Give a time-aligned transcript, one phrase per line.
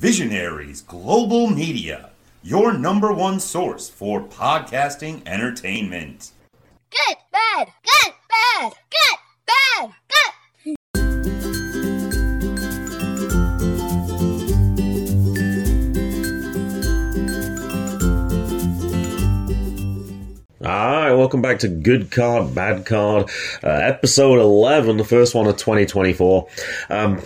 [0.00, 2.08] Visionaries Global Media,
[2.42, 6.30] your number one source for podcasting entertainment.
[6.90, 10.32] Good, bad, good, bad, good, bad, good.
[20.62, 23.30] All right, welcome back to Good Card, Bad Card,
[23.64, 26.46] uh, episode 11, the first one of 2024.
[26.90, 27.22] Um,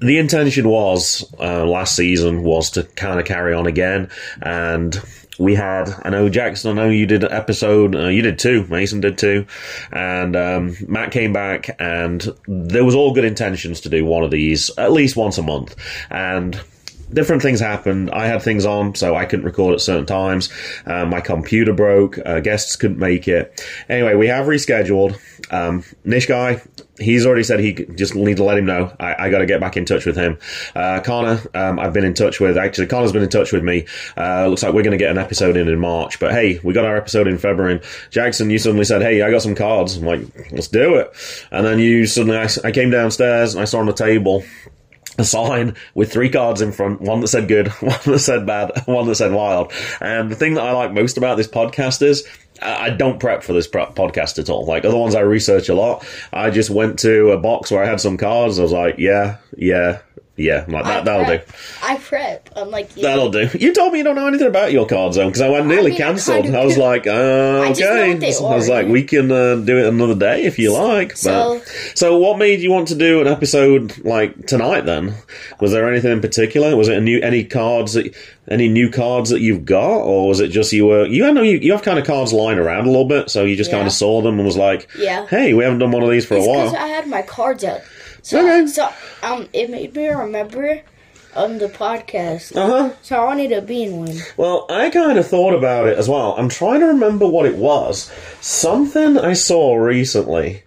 [0.00, 4.10] the intention was, uh, last season, was to kind of carry on again,
[4.40, 5.00] and
[5.38, 8.66] we had, I know Jackson, I know you did an episode, uh, you did two,
[8.66, 9.46] Mason did two,
[9.92, 14.32] and um, Matt came back, and there was all good intentions to do one of
[14.32, 15.76] these at least once a month,
[16.10, 16.60] and
[17.12, 18.10] different things happened.
[18.10, 20.50] I had things on, so I couldn't record at certain times.
[20.86, 22.18] Uh, my computer broke.
[22.24, 23.64] Uh, guests couldn't make it.
[23.88, 25.18] Anyway, we have rescheduled.
[25.50, 26.62] Um, Nish guy,
[26.98, 28.94] he's already said he just need to let him know.
[28.98, 30.38] I, I got to get back in touch with him.
[30.74, 32.56] Uh, Connor, um, I've been in touch with.
[32.56, 33.86] Actually, Connor's been in touch with me.
[34.16, 36.18] Uh, looks like we're going to get an episode in in March.
[36.18, 37.74] But hey, we got our episode in February.
[37.74, 41.12] And Jackson, you suddenly said, "Hey, I got some cards." I'm like, "Let's do it."
[41.50, 44.44] And then you suddenly, I, I came downstairs and I saw on the table
[45.18, 48.70] a sign with three cards in front, one that said good, one that said bad,
[48.86, 49.72] one that said wild.
[50.00, 52.26] And the thing that I like most about this podcast is
[52.60, 54.66] I don't prep for this podcast at all.
[54.66, 56.06] Like other ones, I research a lot.
[56.32, 58.58] I just went to a box where I had some cards.
[58.58, 60.00] I was like, yeah, yeah,
[60.36, 60.64] yeah.
[60.66, 61.04] I'm like that.
[61.04, 61.42] That'll do.
[61.82, 62.50] I prep.
[62.54, 63.02] I'm like, you.
[63.02, 63.48] That'll do.
[63.58, 65.90] You told me you don't know anything about your cards, though, because I went nearly
[65.92, 66.44] mean, I cancelled.
[66.44, 68.14] kinda I was like, uh, I okay.
[68.14, 71.16] they I was like, we can uh, do it another day if you like.
[71.16, 74.82] So- but, so, what made you want to do an episode like tonight?
[74.82, 75.14] Then,
[75.60, 76.76] was there anything in particular?
[76.76, 78.14] Was it a new any cards that
[78.48, 81.58] any new cards that you've got, or was it just you were you know you,
[81.58, 83.76] you have kind of cards lying around a little bit, so you just Yeah.
[83.78, 85.26] kind of saw them and was like, Yeah.
[85.26, 86.74] hey, we haven't done one of these for It's a while.
[86.76, 87.80] I had my cards out.
[88.22, 88.66] So, Okay.
[88.66, 88.88] so
[89.22, 90.80] um, it made me remember
[91.34, 92.54] on the podcast.
[92.56, 92.90] Uh huh.
[93.02, 94.16] So I wanted to be in one.
[94.36, 96.34] Well, I kind of thought about it as well.
[96.36, 98.10] I'm trying to remember what it was.
[98.40, 100.62] Something I saw recently,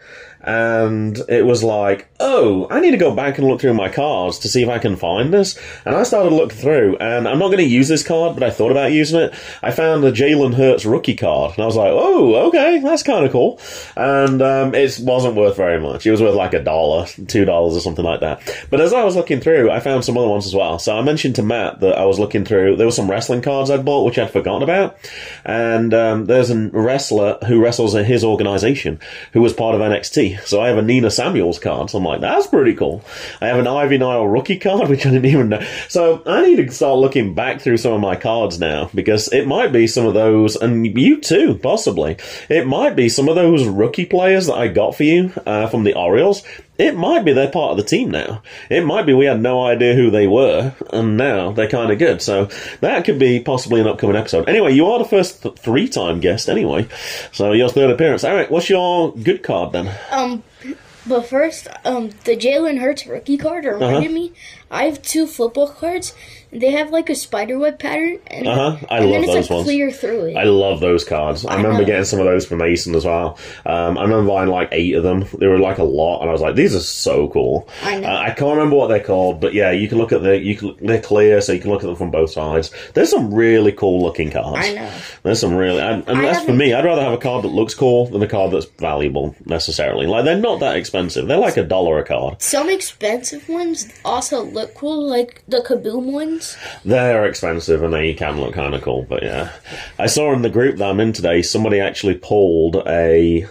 [0.46, 4.40] and it was like, oh, I need to go back and look through my cards
[4.40, 5.60] to see if I can find this.
[5.86, 8.52] And I started looking through, and I'm not going to use this card, but I
[8.52, 9.34] thought about using it.
[9.64, 13.26] I found the Jalen Hurts rookie card, and I was like, oh, okay, that's kind
[13.26, 13.60] of cool.
[13.96, 16.06] And um, it wasn't worth very much.
[16.06, 18.66] It was worth like a dollar, two dollars, or something like that.
[18.70, 20.78] But as I was looking through, I found some other ones as well.
[20.78, 22.76] So I mentioned to Matt that I was looking through.
[22.76, 24.98] There were some wrestling cards I'd bought, which I'd forgotten about.
[25.44, 29.00] And um, there's a wrestler who wrestles in his organization
[29.34, 30.35] who was part of NXT.
[30.46, 31.90] So I have a Nina Samuels card.
[31.90, 33.04] So I'm like, that's pretty cool.
[33.42, 35.66] I have an Ivy Nile rookie card, which I didn't even know.
[35.90, 39.48] So I need to start looking back through some of my cards now because it
[39.48, 42.18] might be some of those, and you too, possibly.
[42.50, 45.84] It might be some of those rookie players that I got for you uh, from
[45.84, 46.44] the Orioles.
[46.78, 48.42] It might be they're part of the team now.
[48.70, 52.00] It might be we had no idea who they were, and now they're kind of
[52.00, 52.22] good.
[52.22, 52.50] So
[52.82, 54.50] that could be possibly an upcoming episode.
[54.50, 56.88] Anyway, you are the first th- three-time guest, anyway.
[57.32, 58.24] So your third appearance.
[58.26, 59.96] All right, what's your good card then?
[60.12, 60.44] Um,
[61.08, 64.10] but first, um, the Jalen Hurts rookie card reminded Uh-huh.
[64.14, 64.34] me.
[64.72, 66.14] I have two football cards.
[66.60, 68.78] They have like a spider web pattern, and, Uh-huh.
[68.90, 69.64] I and love then it's those like ones.
[69.66, 70.36] clear through it.
[70.38, 71.46] I love those cards.
[71.46, 71.86] I, I remember know.
[71.86, 73.38] getting some of those from Mason as well.
[73.66, 75.26] Um, I remember buying like eight of them.
[75.38, 78.08] There were like a lot, and I was like, "These are so cool." I know.
[78.10, 80.56] Uh, I can't remember what they're called, but yeah, you can look at the you
[80.56, 82.72] can they're clear, so you can look at them from both sides.
[82.94, 84.60] There's some really cool looking cards.
[84.68, 84.92] I know.
[85.24, 86.74] There's some really, and, and that's for me.
[86.74, 90.06] I'd rather have a card that looks cool than a card that's valuable necessarily.
[90.08, 91.28] Like they're not that expensive.
[91.28, 92.42] They're like a dollar a card.
[92.42, 96.45] Some expensive ones also look cool, like the Kaboom ones.
[96.84, 99.52] They're expensive and they can look kind of cool, but yeah.
[99.98, 103.48] I saw in the group that I'm in today, somebody actually pulled a.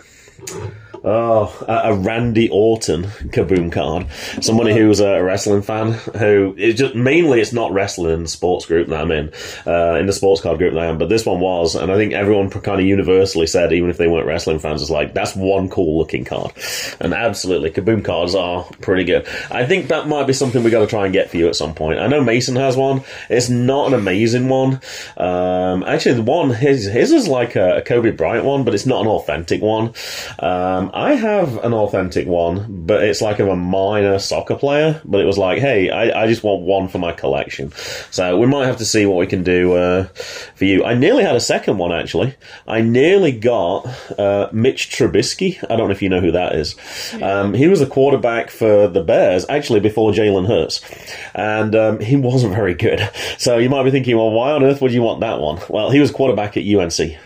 [1.06, 4.06] Oh, a, Randy Orton kaboom card.
[4.42, 8.64] Somebody who's a wrestling fan who is just mainly it's not wrestling in the sports
[8.64, 9.30] group that I'm in,
[9.66, 11.96] uh, in the sports card group that I am, but this one was, and I
[11.96, 15.36] think everyone kind of universally said, even if they weren't wrestling fans, is like that's
[15.36, 16.52] one cool looking card,
[17.00, 19.28] and absolutely kaboom cards are pretty good.
[19.50, 21.56] I think that might be something we got to try and get for you at
[21.56, 21.98] some point.
[21.98, 23.02] I know Mason has one.
[23.28, 24.80] It's not an amazing one.
[25.18, 28.86] Um, actually, the one his his is like a, a Kobe Bryant one, but it's
[28.86, 29.92] not an authentic one.
[30.38, 35.02] Um, I have an authentic one, but it's like of a minor soccer player.
[35.04, 37.72] But it was like, hey, I, I just want one for my collection.
[38.12, 40.04] So we might have to see what we can do uh,
[40.54, 40.84] for you.
[40.84, 42.36] I nearly had a second one actually.
[42.68, 43.86] I nearly got
[44.16, 45.58] uh, Mitch Trubisky.
[45.68, 46.76] I don't know if you know who that is.
[47.20, 50.80] Um, he was the quarterback for the Bears actually before Jalen Hurts,
[51.34, 53.00] and um, he wasn't very good.
[53.38, 55.60] So you might be thinking, well, why on earth would you want that one?
[55.68, 57.16] Well, he was quarterback at UNC.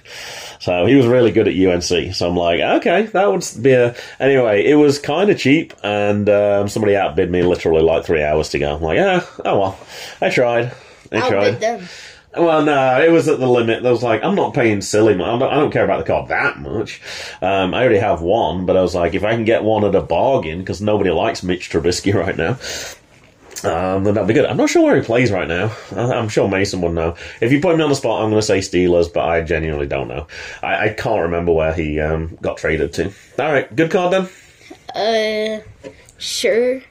[0.61, 2.15] So he was really good at UNC.
[2.15, 3.95] So I'm like, okay, that would be a.
[4.19, 8.49] Anyway, it was kind of cheap, and um, somebody outbid me literally like three hours
[8.51, 8.75] to go.
[8.77, 9.81] I'm like, yeah, oh well,
[10.21, 10.73] I tried.
[11.13, 11.61] I Outbid tried.
[11.61, 11.89] them.
[12.37, 13.85] Well, no, it was at the limit.
[13.85, 15.31] I was like, I'm not paying silly money.
[15.33, 17.01] I don't, I don't care about the car that much.
[17.41, 19.95] Um, I already have one, but I was like, if I can get one at
[19.95, 22.59] a bargain, because nobody likes Mitch Trubisky right now,
[23.65, 24.45] um, then that'd be good.
[24.47, 25.73] I'm not sure where he plays right now.
[25.95, 27.17] I- I'm sure Mason would know.
[27.41, 29.87] If you put me on the spot, I'm going to say Steelers, but I genuinely
[29.87, 30.27] don't know.
[30.63, 33.13] I, I can't remember where he um, got traded to.
[33.39, 34.29] All right, good card then.
[34.95, 35.63] Uh,
[36.19, 36.83] sure.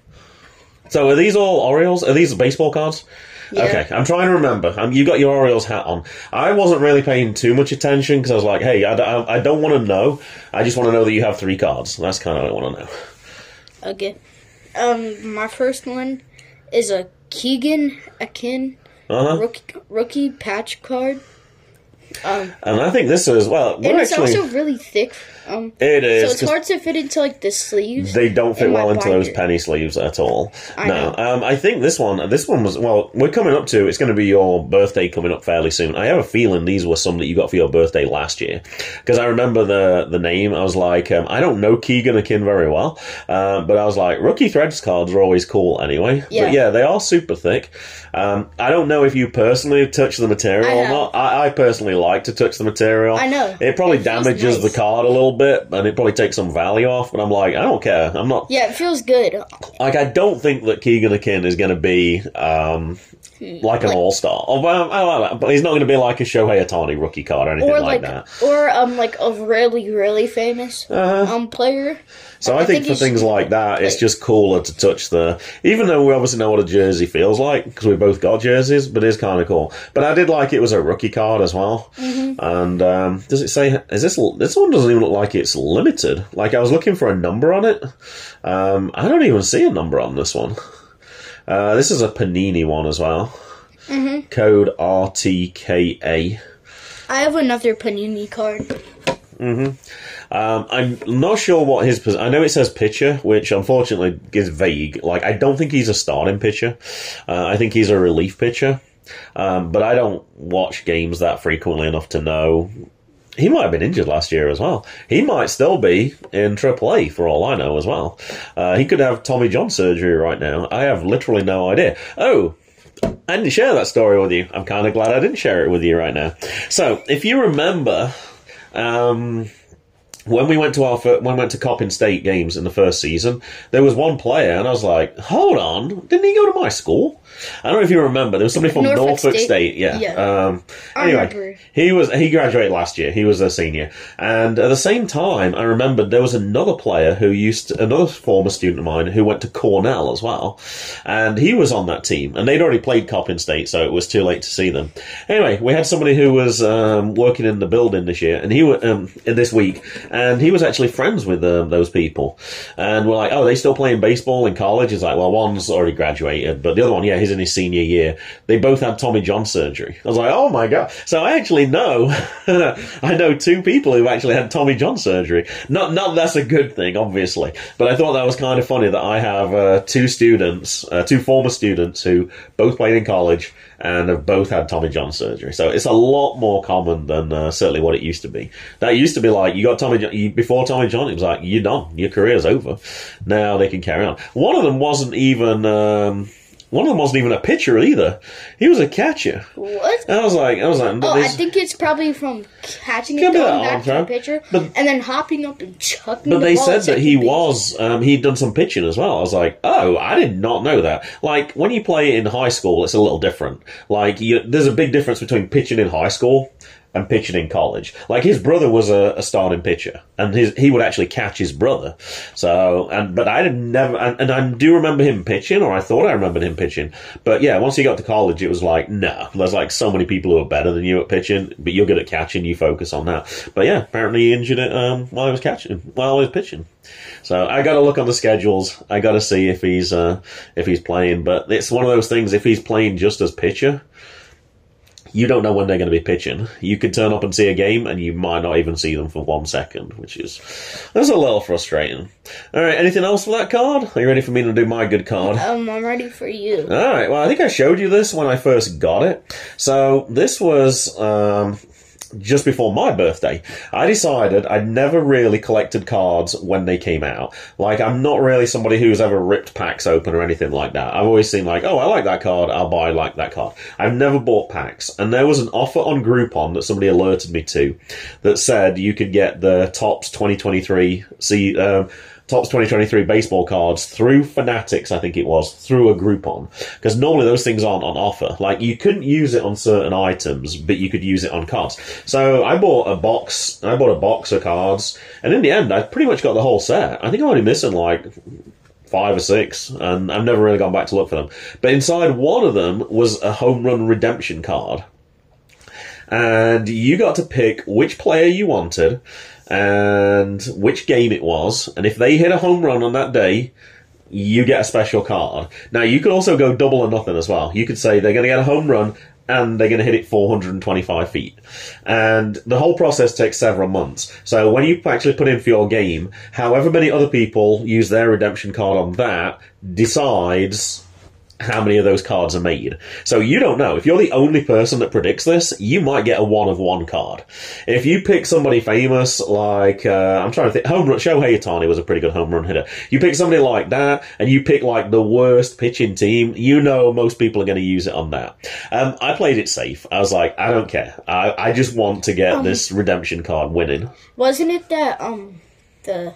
[0.89, 2.03] So are these all Orioles?
[2.03, 3.03] Are these baseball cards?
[3.51, 3.63] Yeah.
[3.63, 4.73] Okay, I'm trying to remember.
[4.77, 6.03] Um, you got your Orioles hat on.
[6.33, 9.73] I wasn't really paying too much attention because I was like, hey, I don't want
[9.75, 10.21] to know.
[10.53, 11.95] I just want to know that you have three cards.
[11.97, 13.91] That's kind of what I want to know.
[13.91, 14.15] Okay.
[14.75, 16.21] Um, my first one
[16.71, 18.77] is a Keegan Akin
[19.09, 19.37] Uh huh.
[19.41, 21.19] rookie rookie patch card.
[22.23, 23.75] Um, And I think this is well.
[23.75, 25.13] and We're it's actually also really thick.
[25.47, 28.13] Um, it so it's hard to fit into like the sleeves.
[28.13, 30.51] They don't fit in well into those penny sleeves at all.
[30.77, 33.11] I no, um, I think this one, this one was well.
[33.13, 33.87] We're coming up to.
[33.87, 35.95] It's going to be your birthday coming up fairly soon.
[35.95, 38.61] I have a feeling these were some that you got for your birthday last year
[38.99, 40.53] because I remember the the name.
[40.53, 42.99] I was like, um, I don't know Keegan Akin very well,
[43.29, 46.23] uh, but I was like, rookie threads cards are always cool anyway.
[46.29, 46.45] Yeah.
[46.45, 47.69] But yeah, they are super thick.
[48.13, 51.15] Um, I don't know if you personally touch the material or not.
[51.15, 53.17] I, I personally like to touch the material.
[53.17, 53.55] I know.
[53.59, 56.87] It probably It damages the card a little bit, and it probably takes some value
[56.87, 57.11] off.
[57.11, 58.11] But I'm like, I don't care.
[58.15, 59.35] I'm not Yeah, it feels good.
[59.79, 62.99] like I don't think that Keegan Akin is going to be um,
[63.39, 64.43] like an Like- all star.
[64.47, 67.51] Oh, like but he's not going to be like a Shohei Ohtani rookie card or
[67.51, 68.43] anything Or like, like, that.
[68.43, 71.35] or um, like a really really famous Uh-huh.
[71.35, 71.99] um player.
[72.39, 75.41] So I, I think, think for things like that, it's just cooler to touch the.
[75.63, 78.87] Even though we obviously know what a jersey feels like because we both got jerseys,
[78.87, 79.73] but it's kind of cool.
[79.95, 81.91] But I did like it was a rookie card as well.
[81.97, 82.39] Mm-hmm.
[82.39, 83.81] And um, does it say?
[83.89, 86.25] Is this this one doesn't even look like it's limited?
[86.33, 87.83] Like I was looking for a number on it.
[88.43, 90.55] Um, I don't even see a number on this one.
[91.47, 93.27] Uh, this is a Panini one as well.
[93.87, 94.27] Mm-hmm.
[94.27, 96.39] Code RTKA.
[97.09, 98.83] I have another Panini card.
[99.39, 99.77] Um,
[100.69, 101.99] I'm not sure what his.
[101.99, 105.03] pos- I know it says pitcher, which unfortunately is vague.
[105.03, 106.77] Like I don't think he's a starting pitcher.
[107.27, 108.81] Uh, I think he's a relief pitcher.
[109.35, 112.69] Um, but I don't watch games that frequently enough to know.
[113.37, 114.85] He might have been injured last year as well.
[115.07, 118.19] He might still be in AAA for all I know as well.
[118.55, 120.67] Uh, he could have Tommy John surgery right now.
[120.71, 121.97] I have literally no idea.
[122.17, 122.55] Oh,
[123.03, 124.47] I didn't share that story with you.
[124.53, 126.33] I'm kind of glad I didn't share it with you right now.
[126.69, 128.13] So, if you remember,
[128.73, 129.49] um,
[130.25, 132.99] when we went to our when we went to Coppin State games in the first
[132.99, 133.41] season,
[133.71, 136.69] there was one player, and I was like, "Hold on, didn't he go to my
[136.69, 137.21] school?"
[137.63, 138.37] I don't know if you remember.
[138.37, 139.45] There was somebody from Norfolk, Norfolk State.
[139.45, 139.75] State?
[139.75, 139.99] Yeah.
[139.99, 140.45] Yeah.
[140.47, 140.63] Um,
[140.95, 143.11] anyway, he was he graduated last year.
[143.11, 147.13] He was a senior, and at the same time, I remembered there was another player
[147.15, 150.59] who used to, another former student of mine who went to Cornell as well,
[151.05, 152.35] and he was on that team.
[152.35, 154.91] And they'd already played Coppin State, so it was too late to see them.
[155.29, 158.63] Anyway, we had somebody who was um, working in the building this year, and he
[158.63, 162.39] wa- um, this week, and he was actually friends with um, those people.
[162.77, 165.91] And we're like, "Oh, they still playing baseball in college?" He's like, "Well, one's already
[165.95, 169.45] graduated, but the other one, yeah, in his senior year." They both had Tommy John
[169.45, 169.97] surgery.
[170.03, 172.09] I was like, "Oh my god!" So I actually know,
[172.47, 175.47] I know two people who actually had Tommy John surgery.
[175.69, 178.89] Not, not that's a good thing, obviously, but I thought that was kind of funny
[178.89, 183.53] that I have uh, two students, uh, two former students who both played in college
[183.79, 185.53] and have both had Tommy John surgery.
[185.53, 188.49] So it's a lot more common than uh, certainly what it used to be.
[188.79, 191.09] That used to be like you got Tommy John you, before Tommy John.
[191.09, 192.77] It was like you're done, your career's over.
[193.25, 194.17] Now they can carry on.
[194.33, 195.65] One of them wasn't even.
[195.65, 196.29] Um,
[196.69, 198.19] one of them wasn't even a pitcher either.
[198.59, 199.45] He was a catcher.
[199.55, 200.05] What?
[200.09, 203.21] And I was like, I was like, Oh, I think it's probably from catching it,
[203.21, 203.33] going
[203.63, 206.29] back to the pitcher, But- and then hopping up and chucking.
[206.31, 209.17] But the they said that he was um, he'd done some pitching as well.
[209.17, 211.07] I was like, oh, I did not know that.
[211.21, 213.61] Like when you play in high school, it's a little different.
[213.87, 216.51] Like you, there's a big difference between pitching in high school
[216.93, 217.93] and pitching in college.
[218.09, 221.51] Like his brother was a, a starting pitcher, and his he would actually catch his
[221.51, 221.95] brother.
[222.35, 225.81] So and but I didn't never and, and I do remember him pitching, or I
[225.81, 226.93] thought I remembered him pitching.
[227.23, 230.05] But yeah, once he got to college, it was like, no, there's like so many
[230.05, 232.45] people who are better than you at pitching, but you're good at catching.
[232.45, 233.51] You focus on that.
[233.53, 236.65] But yeah, apparently he injured it um, while he was catching, while he was pitching.
[237.23, 238.81] So I got to look on the schedules.
[238.89, 240.21] I got to see if he's uh,
[240.55, 241.23] if he's playing.
[241.23, 242.33] But it's one of those things.
[242.33, 243.81] If he's playing just as pitcher,
[245.13, 246.47] you don't know when they're going to be pitching.
[246.61, 249.09] You could turn up and see a game, and you might not even see them
[249.09, 250.39] for one second, which is
[250.93, 252.09] that's a little frustrating.
[252.53, 253.89] All right, anything else for that card?
[253.95, 255.37] Are you ready for me to do my good card?
[255.37, 256.61] Um, I'm ready for you.
[256.61, 257.09] All right.
[257.09, 259.35] Well, I think I showed you this when I first got it.
[259.57, 261.59] So this was um,
[262.19, 267.35] just before my birthday, I decided I'd never really collected cards when they came out.
[267.57, 270.93] Like, I'm not really somebody who's ever ripped packs open or anything like that.
[270.93, 273.55] I've always seen like, oh, I like that card, I'll buy like that card.
[273.77, 277.43] I've never bought packs, and there was an offer on Groupon that somebody alerted me
[277.43, 277.77] to
[278.21, 281.57] that said you could get the Topps 2023 see.
[281.57, 281.89] Um,
[282.27, 286.49] Topps 2023 baseball cards through Fanatics, I think it was, through a Groupon.
[286.75, 288.35] Because normally those things aren't on offer.
[288.41, 291.79] Like, you couldn't use it on certain items, but you could use it on cards.
[292.05, 295.73] So I bought a box, I bought a box of cards, and in the end,
[295.73, 297.03] I pretty much got the whole set.
[297.03, 298.05] I think I'm only missing like
[298.87, 301.29] five or six, and I've never really gone back to look for them.
[301.61, 304.83] But inside one of them was a home run redemption card.
[306.09, 309.01] And you got to pick which player you wanted
[309.49, 311.69] and which game it was.
[311.75, 313.53] And if they hit a home run on that day,
[314.09, 315.49] you get a special card.
[315.71, 317.51] Now, you could also go double or nothing as well.
[317.53, 318.95] You could say they're going to get a home run
[319.29, 321.37] and they're going to hit it 425 feet.
[321.85, 324.17] And the whole process takes several months.
[324.23, 328.09] So when you actually put in for your game, however many other people use their
[328.09, 329.41] redemption card on that
[329.73, 330.86] decides
[331.39, 332.77] how many of those cards are made.
[333.03, 333.75] So you don't know.
[333.77, 336.85] If you're the only person that predicts this, you might get a one of one
[336.85, 337.23] card.
[337.67, 341.67] If you pick somebody famous like uh, I'm trying to think, home run Shohei Ohtani
[341.67, 342.65] was a pretty good home run hitter.
[342.89, 346.33] You pick somebody like that, and you pick like the worst pitching team.
[346.35, 348.35] You know most people are going to use it on that.
[348.71, 349.85] Um, I played it safe.
[349.91, 351.01] I was like, I don't care.
[351.07, 353.89] I, I just want to get this redemption card winning.
[354.15, 355.41] Wasn't it that um
[355.83, 356.13] the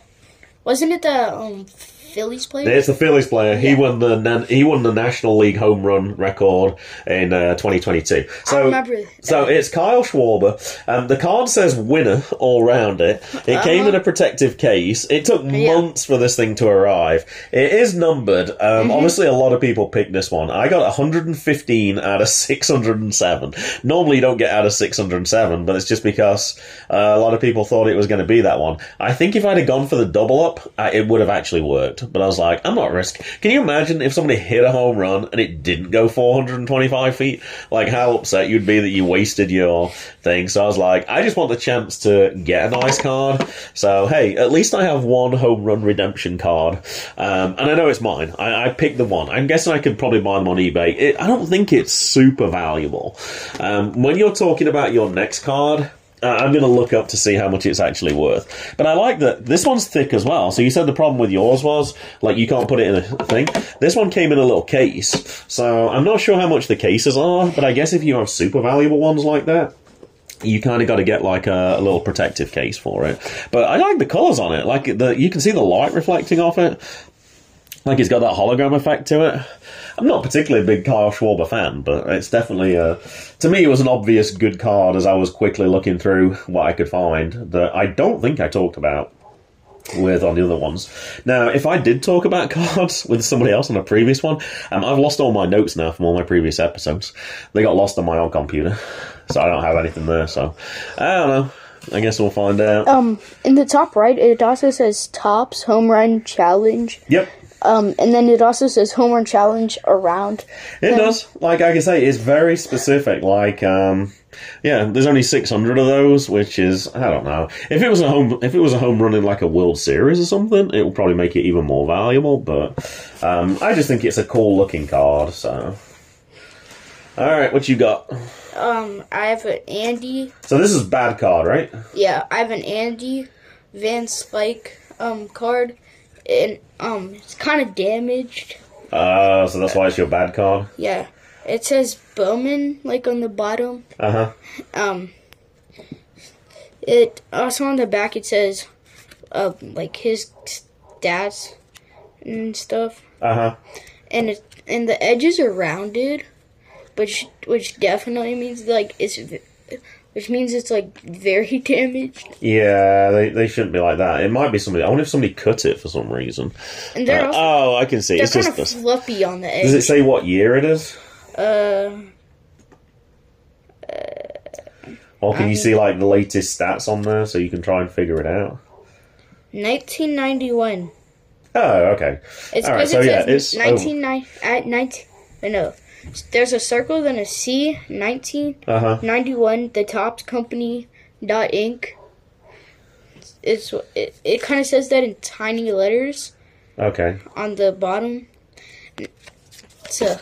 [0.63, 1.65] wasn't it the um
[2.13, 2.69] Phillies player?
[2.69, 3.57] It's the Phillies player.
[3.57, 6.75] He won the na- he won the National League home run record
[7.07, 8.25] in uh, 2022.
[8.45, 10.59] So remember so it's Kyle Schwarber.
[10.87, 13.23] Um, the card says winner all round it.
[13.47, 15.05] It came in a protective case.
[15.09, 15.55] It took Uh-huh.
[15.55, 15.73] Yeah.
[15.75, 17.25] months for this thing to arrive.
[17.51, 18.49] It is numbered.
[18.49, 18.91] Um, Mm-hmm.
[18.91, 20.49] Obviously, a lot of people picked this one.
[20.49, 23.53] I got 115 out of 607.
[23.83, 27.41] Normally, you don't get out of 607, but it's just because uh, a lot of
[27.41, 28.77] people thought it was going to be that one.
[28.99, 31.61] I think if I'd have gone for the double up, I, it would have actually
[31.61, 32.00] worked.
[32.01, 33.19] But I was like, I'm not risk.
[33.41, 37.41] Can you imagine if somebody hit a home run and it didn't go 425 feet?
[37.69, 39.89] Like how upset you'd be that you wasted your
[40.21, 40.47] thing.
[40.47, 43.47] So I was like, I just want the chance to get a nice card.
[43.73, 46.75] So hey, at least I have one home run redemption card,
[47.17, 48.33] um, and I know it's mine.
[48.37, 49.29] I, I picked the one.
[49.29, 50.95] I'm guessing I could probably buy them on eBay.
[50.97, 53.17] It, I don't think it's super valuable.
[53.59, 55.91] Um, when you're talking about your next card.
[56.23, 58.75] Uh, I'm going to look up to see how much it's actually worth.
[58.77, 60.51] But I like that this one's thick as well.
[60.51, 63.25] So you said the problem with yours was like you can't put it in a
[63.25, 63.47] thing.
[63.79, 65.43] This one came in a little case.
[65.47, 68.29] So I'm not sure how much the cases are, but I guess if you have
[68.29, 69.73] super valuable ones like that,
[70.43, 73.19] you kind of got to get like a, a little protective case for it.
[73.51, 74.65] But I like the colors on it.
[74.65, 76.81] Like the you can see the light reflecting off it.
[77.83, 79.45] Like it's got that hologram effect to it.
[79.97, 82.95] I'm not particularly a big Kyle Schwarber fan, but it's definitely uh,
[83.39, 86.65] to me it was an obvious good card as I was quickly looking through what
[86.67, 89.13] I could find that I don't think I talked about
[89.95, 90.89] with on the other ones.
[91.25, 94.85] Now, if I did talk about cards with somebody else on a previous one, um,
[94.85, 97.13] I've lost all my notes now from all my previous episodes.
[97.53, 98.77] They got lost on my old computer,
[99.31, 100.27] so I don't have anything there.
[100.27, 100.55] So
[100.97, 101.51] I don't know.
[101.91, 102.87] I guess we'll find out.
[102.87, 107.01] um in the top right it also says topps home run challenge.
[107.09, 107.27] Yep.
[107.63, 110.45] Um and then it also says home run challenge around.
[110.81, 111.27] It does.
[111.39, 113.21] Like I can say, it's very specific.
[113.23, 114.13] Like, um,
[114.63, 117.49] yeah, there's only 600 of those, which is I don't know.
[117.69, 119.77] If it was a home, if it was a home run in like a World
[119.77, 122.37] Series or something, it would probably make it even more valuable.
[122.37, 122.79] But
[123.21, 125.33] um, I just think it's a cool looking card.
[125.33, 125.75] So,
[127.17, 128.11] all right, what you got?
[128.55, 131.71] Um I have an Andy So this is bad card, right?
[131.93, 133.27] yeah, I have an Andy
[133.73, 135.77] Van Slyke um card
[136.31, 138.57] and um it's kind of damaged.
[138.91, 140.67] Uh, so that's why it's your bad card.
[140.77, 141.07] Yeah.
[141.45, 143.85] It says Bowman like on the bottom.
[143.99, 144.33] Uh huh.
[144.73, 145.11] Um
[146.81, 148.67] it also on the back it says
[149.31, 151.55] uh like his stats
[152.21, 153.03] and stuff.
[153.21, 153.55] Uh huh.
[154.09, 156.25] And it and the edges are rounded,
[156.95, 159.19] which which definitely means like it's
[160.13, 162.27] which means it's like very damaged.
[162.39, 164.21] Yeah, they, they shouldn't be like that.
[164.21, 164.83] It might be somebody.
[164.83, 166.51] I wonder if somebody cut it for some reason.
[166.95, 168.15] And they're Uh, also oh, I can see.
[168.15, 168.73] they're It's kind just of this.
[168.73, 169.63] fluffy on the edge.
[169.63, 170.97] Does it say what year it is?
[171.37, 171.97] Uh,
[175.21, 177.91] Or can you see like the latest stats on there so you can try and
[177.91, 178.57] figure it out?
[179.51, 180.89] 1991.
[181.53, 182.19] Oh, okay.
[182.53, 185.05] It's All right, so it yeah, it's 1990 at 19.
[185.51, 185.73] No,
[186.31, 187.73] there's a circle then a C.
[187.87, 188.65] 1991.
[188.67, 189.69] Uh huh.
[189.73, 190.87] The Topps Company
[191.23, 191.89] dot Inc.
[193.43, 196.33] It's it, it kind of says that in tiny letters
[196.77, 197.19] Okay.
[197.35, 198.27] on the bottom.
[199.89, 200.17] So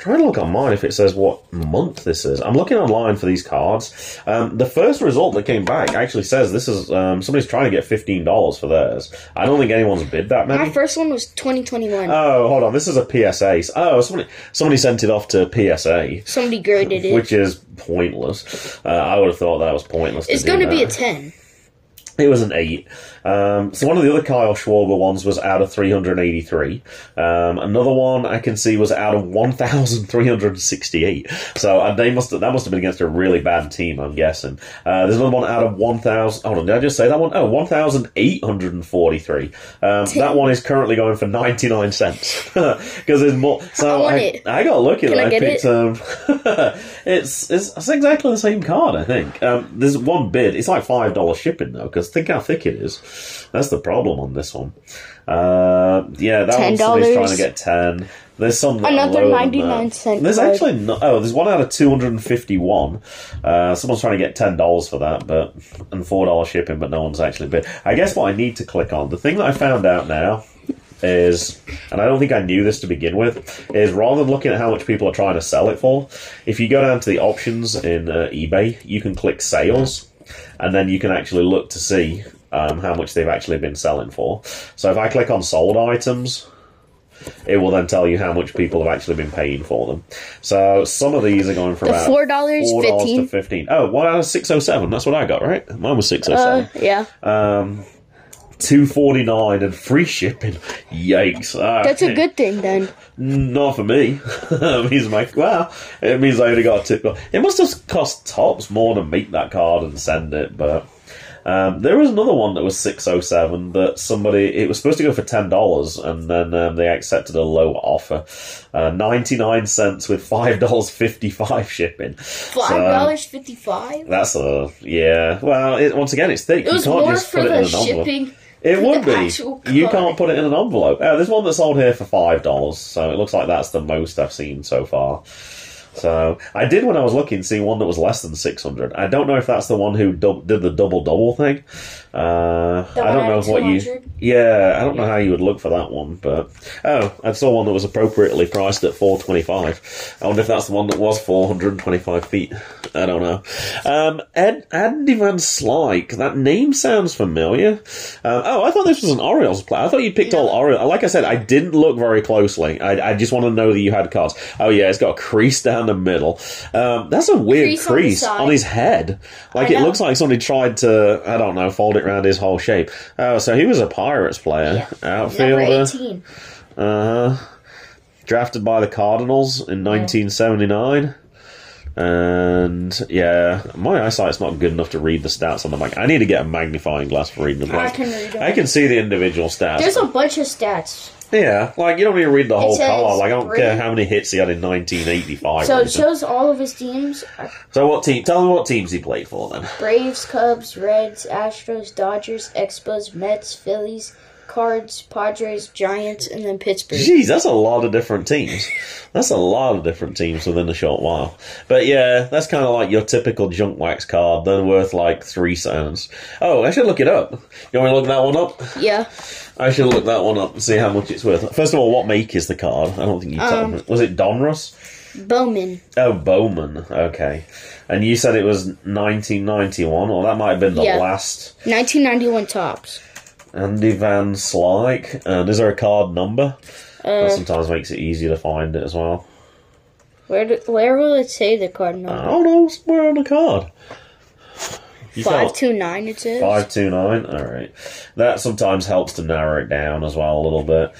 [0.00, 2.40] trying to look online if it says what month this is.
[2.40, 4.18] I'm looking online for these cards.
[4.26, 7.70] Um, the first result that came back actually says this is um, somebody's trying to
[7.70, 9.12] get fifteen dollars for theirs.
[9.36, 10.64] I don't think anyone's bid that many.
[10.64, 12.10] My first one was 2021.
[12.10, 12.72] Oh, hold on.
[12.72, 13.72] This is a PSA.
[13.76, 17.14] Oh, somebody somebody sent it off to PSA, Somebody graded it.
[17.14, 18.80] which is pointless.
[18.84, 20.28] Uh, I would have thought that was pointless.
[20.28, 21.32] it's going to be a 10.
[22.18, 22.86] It was an eight.
[23.24, 26.82] Um, so one of the other Kyle Schwarber ones was out of 383.
[27.16, 31.30] Um, another one I can see was out of 1,368.
[31.56, 34.14] So uh, they must have, that must have been against a really bad team, I'm
[34.14, 34.58] guessing.
[34.86, 36.42] Uh, there's another one out of 1,000.
[36.46, 37.32] Hold on, did I just say that one?
[37.34, 39.44] Oh, 1,843.
[39.82, 43.62] Um, that one is currently going for 99 cents because there's more.
[43.74, 44.60] So I I.
[44.60, 45.64] I got lucky that I I, picked.
[45.64, 45.66] it?
[45.66, 45.98] Um,
[47.06, 49.42] it's, it's it's exactly the same card, I think.
[49.42, 50.54] Um, there's one bid.
[50.54, 53.00] It's like five dollars shipping though, because think how thick it is.
[53.52, 54.72] That's the problem on this one.
[55.26, 57.14] Uh, yeah, that one's somebody's $10.
[57.14, 58.08] trying to get ten.
[58.38, 60.22] There's some that Another ninety nine cent.
[60.22, 60.52] There's card.
[60.52, 60.98] actually no.
[61.00, 63.02] Oh, there's one out of two hundred and fifty-one.
[63.44, 65.54] Uh, someone's trying to get ten dollars for that, but
[65.92, 67.66] and four dollars shipping, but no one's actually bid.
[67.84, 70.44] I guess what I need to click on the thing that I found out now
[71.02, 71.60] is,
[71.92, 74.58] and I don't think I knew this to begin with, is rather than looking at
[74.58, 76.08] how much people are trying to sell it for,
[76.46, 80.10] if you go down to the options in uh, eBay, you can click sales,
[80.58, 84.10] and then you can actually look to see um, how much they've actually been selling
[84.10, 84.42] for.
[84.76, 86.46] So if I click on sold items,
[87.46, 90.04] it will then tell you how much people have actually been paying for them.
[90.40, 93.28] So some of these are going for The about $4, $4 to 15.
[93.28, 94.90] 15 Oh, one out of 607.
[94.90, 95.68] That's what I got, right?
[95.78, 96.64] Mine was 607.
[96.64, 97.04] Uh, yeah.
[97.22, 97.84] Um,
[98.60, 100.52] two forty nine and free shipping.
[100.90, 101.58] Yikes!
[101.58, 102.88] Ah, That's a good thing then.
[103.16, 104.20] Not for me.
[104.50, 107.16] it means my well, it means I only got a tip.
[107.32, 110.86] It must have cost topps more to make that card and send it, but.
[111.44, 114.98] Um, there was another one that was six oh seven that somebody it was supposed
[114.98, 118.24] to go for ten dollars and then um, they accepted a low offer,
[118.74, 122.14] uh, ninety nine cents with five dollars fifty five shipping.
[122.14, 124.06] Five dollars fifty five.
[124.06, 125.38] That's a yeah.
[125.42, 126.66] Well, it, once again, it's thick.
[126.66, 128.06] It was you can't more just for put it in the an envelope.
[128.06, 128.34] shipping.
[128.62, 129.72] It would be.
[129.72, 130.98] You can't put it in an envelope.
[131.00, 133.80] Oh, there's one that's sold here for five dollars, so it looks like that's the
[133.80, 135.22] most I've seen so far.
[135.94, 138.92] So I did when I was looking see one that was less than six hundred.
[138.94, 141.64] I don't know if that's the one who did the double double thing.
[142.12, 144.02] Uh, I don't know what you.
[144.18, 146.50] Yeah, I don't know how you would look for that one, but
[146.84, 149.80] oh, I saw one that was appropriately priced at four twenty five.
[150.20, 152.52] I wonder if that's the one that was four hundred and twenty five feet.
[152.94, 153.42] I don't know.
[153.84, 156.16] Um, Ed Andy Van Slyke.
[156.16, 157.74] That name sounds familiar.
[158.24, 159.84] Um, oh, I thought this was an Orioles player.
[159.84, 160.88] I thought you picked all Orioles.
[160.88, 162.80] Like I said, I didn't look very closely.
[162.80, 164.34] I, I just want to know that you had cards.
[164.58, 166.40] Oh yeah, it's got a crease down the middle.
[166.74, 168.40] Um, that's a weird Crease on crease side.
[168.40, 169.20] on his head.
[169.54, 172.58] Like it looks like somebody tried to, I don't know, fold it around his whole
[172.58, 172.90] shape.
[173.18, 176.22] Oh, so he was a Pirates player, Number outfielder,
[176.76, 177.46] uh huh.
[178.24, 181.14] Drafted by the Cardinals in 1979.
[181.96, 185.98] And yeah, my eyesight's not good enough to read the stats on the mic.
[185.98, 188.42] I need to get a magnifying glass for reading the I can read them.
[188.42, 189.80] I can see the individual stats.
[189.80, 191.10] There's a bunch of stats.
[191.32, 193.18] Yeah, like you don't need to read the whole says card.
[193.18, 195.66] Like I don't three- care how many hits he had in 1985.
[195.66, 197.24] So it shows all of his teams:
[197.72, 198.24] so what team?
[198.24, 199.66] Tell me what teams he played for then.
[199.78, 204.14] Braves, Cubs, Reds, Astros, Dodgers, Expos, Mets, Phillies,
[204.50, 206.98] Cards, Padres, Giants, and then Pittsburgh.
[206.98, 208.68] Jeez, that's a lot of different teams.
[209.12, 211.38] That's a lot of different teams within a short while.
[211.68, 214.44] But yeah, that's kind of like your typical junk wax card.
[214.44, 216.08] They're worth like three cents.
[216.40, 217.40] Oh, I should look it up.
[217.72, 218.60] You want me to look that one up?
[218.80, 219.08] Yeah,
[219.56, 221.54] I should look that one up and see how much it's worth.
[221.54, 222.90] First of all, what make is the card?
[222.94, 223.82] I don't think you told Um, me.
[223.86, 224.74] Was it Donruss?
[225.28, 225.80] Bowman.
[225.96, 226.84] Oh, Bowman.
[226.90, 227.44] Okay.
[227.88, 230.96] And you said it was 1991, or that might have been the Yeah.
[230.98, 231.54] last.
[231.64, 233.00] 1991 topps.
[233.52, 235.22] Andy Van Slyke.
[235.26, 236.56] And is there a card number?
[237.04, 239.26] Uh, that sometimes makes it easier to find it as well.
[240.26, 242.24] where do, where will it say the card I number?
[242.24, 243.70] don't know, somewhere on the card.
[245.14, 246.06] You Five two nine.
[246.06, 246.40] It says.
[246.40, 247.26] 529?
[247.26, 247.74] Alright.
[248.16, 250.94] That sometimes helps to narrow it down as well a little bit.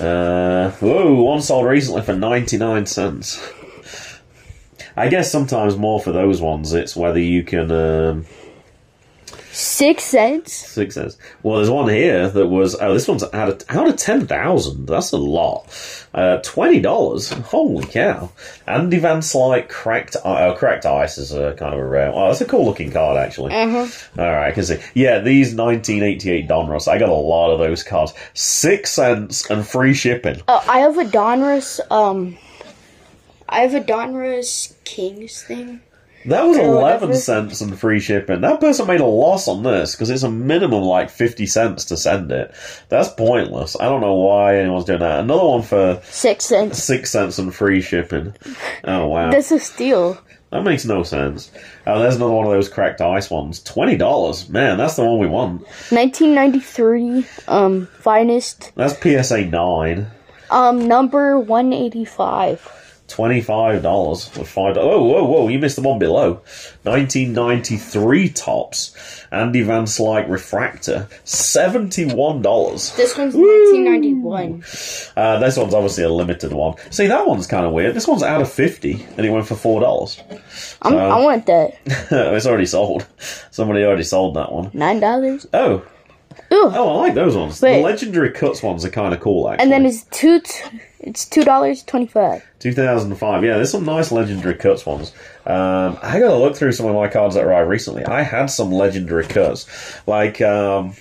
[0.00, 3.52] Uh, whoa, one sold recently for 99 cents.
[4.96, 7.70] I guess sometimes more for those ones, it's whether you can.
[7.70, 8.26] Um,
[9.52, 10.52] Six cents.
[10.52, 11.18] six cents.
[11.42, 12.74] Well, there's one here that was.
[12.80, 14.86] Oh, this one's out of, out of 10,000.
[14.86, 15.66] That's a lot.
[16.14, 17.42] Uh, $20.
[17.42, 18.32] Holy cow.
[18.66, 22.10] Andy Van Slyke cracked, oh, cracked ice is a kind of a rare.
[22.14, 23.52] Oh, that's a cool looking card, actually.
[23.52, 24.22] Uh huh.
[24.22, 24.78] All right, I can see.
[24.94, 28.14] Yeah, these 1988 Donruss, I got a lot of those cards.
[28.32, 30.40] Six cents and free shipping.
[30.48, 31.78] Oh, I have a Donruss.
[31.90, 32.38] Um,
[33.48, 35.82] I have a Donruss Kings thing.
[36.26, 38.42] That was or 11 cents and free shipping.
[38.42, 41.96] That person made a loss on this because it's a minimum like 50 cents to
[41.96, 42.54] send it.
[42.88, 43.76] That's pointless.
[43.80, 45.20] I don't know why anyone's doing that.
[45.20, 46.82] Another one for Six cents.
[46.82, 48.34] 6 cents and free shipping.
[48.84, 49.30] Oh, wow.
[49.30, 50.18] That's a steal.
[50.50, 51.50] That makes no sense.
[51.86, 53.62] Oh, there's another one of those cracked ice ones.
[53.64, 54.50] $20.
[54.50, 55.62] Man, that's the one we want.
[55.90, 60.06] 1993, um, finest, That's PSA 9.
[60.50, 62.81] um, number 185.
[63.12, 64.78] Twenty-five dollars for five.
[64.78, 65.48] Oh, whoa, whoa!
[65.48, 66.40] You missed the one below.
[66.82, 68.96] Nineteen ninety-three topps.
[69.30, 71.08] Andy Van Slyke refractor.
[71.24, 72.96] Seventy-one dollars.
[72.96, 74.64] This one's 1991.
[75.14, 76.76] Uh, this one's obviously a limited one.
[76.88, 77.94] See, that one's kind of weird.
[77.94, 80.18] This one's out of fifty, and it went for four dollars.
[80.80, 81.76] I'm, I want that.
[81.84, 83.06] it's already sold.
[83.50, 84.70] Somebody already sold that one.
[84.72, 85.46] Nine dollars.
[85.52, 85.84] Oh,
[86.52, 86.70] Ooh.
[86.74, 87.60] oh, I like those ones.
[87.60, 89.48] The legendary cuts ones are kind of cool.
[89.48, 90.40] Actually, And then it's two.
[90.40, 92.44] T- it's two dollars twenty five.
[92.60, 93.44] 2005.
[93.44, 95.12] Yeah, there's some nice legendary cuts ones.
[95.46, 98.04] Um, I gotta look through some of my cards that arrived recently.
[98.04, 99.66] I had some legendary cuts,
[100.06, 100.94] like um,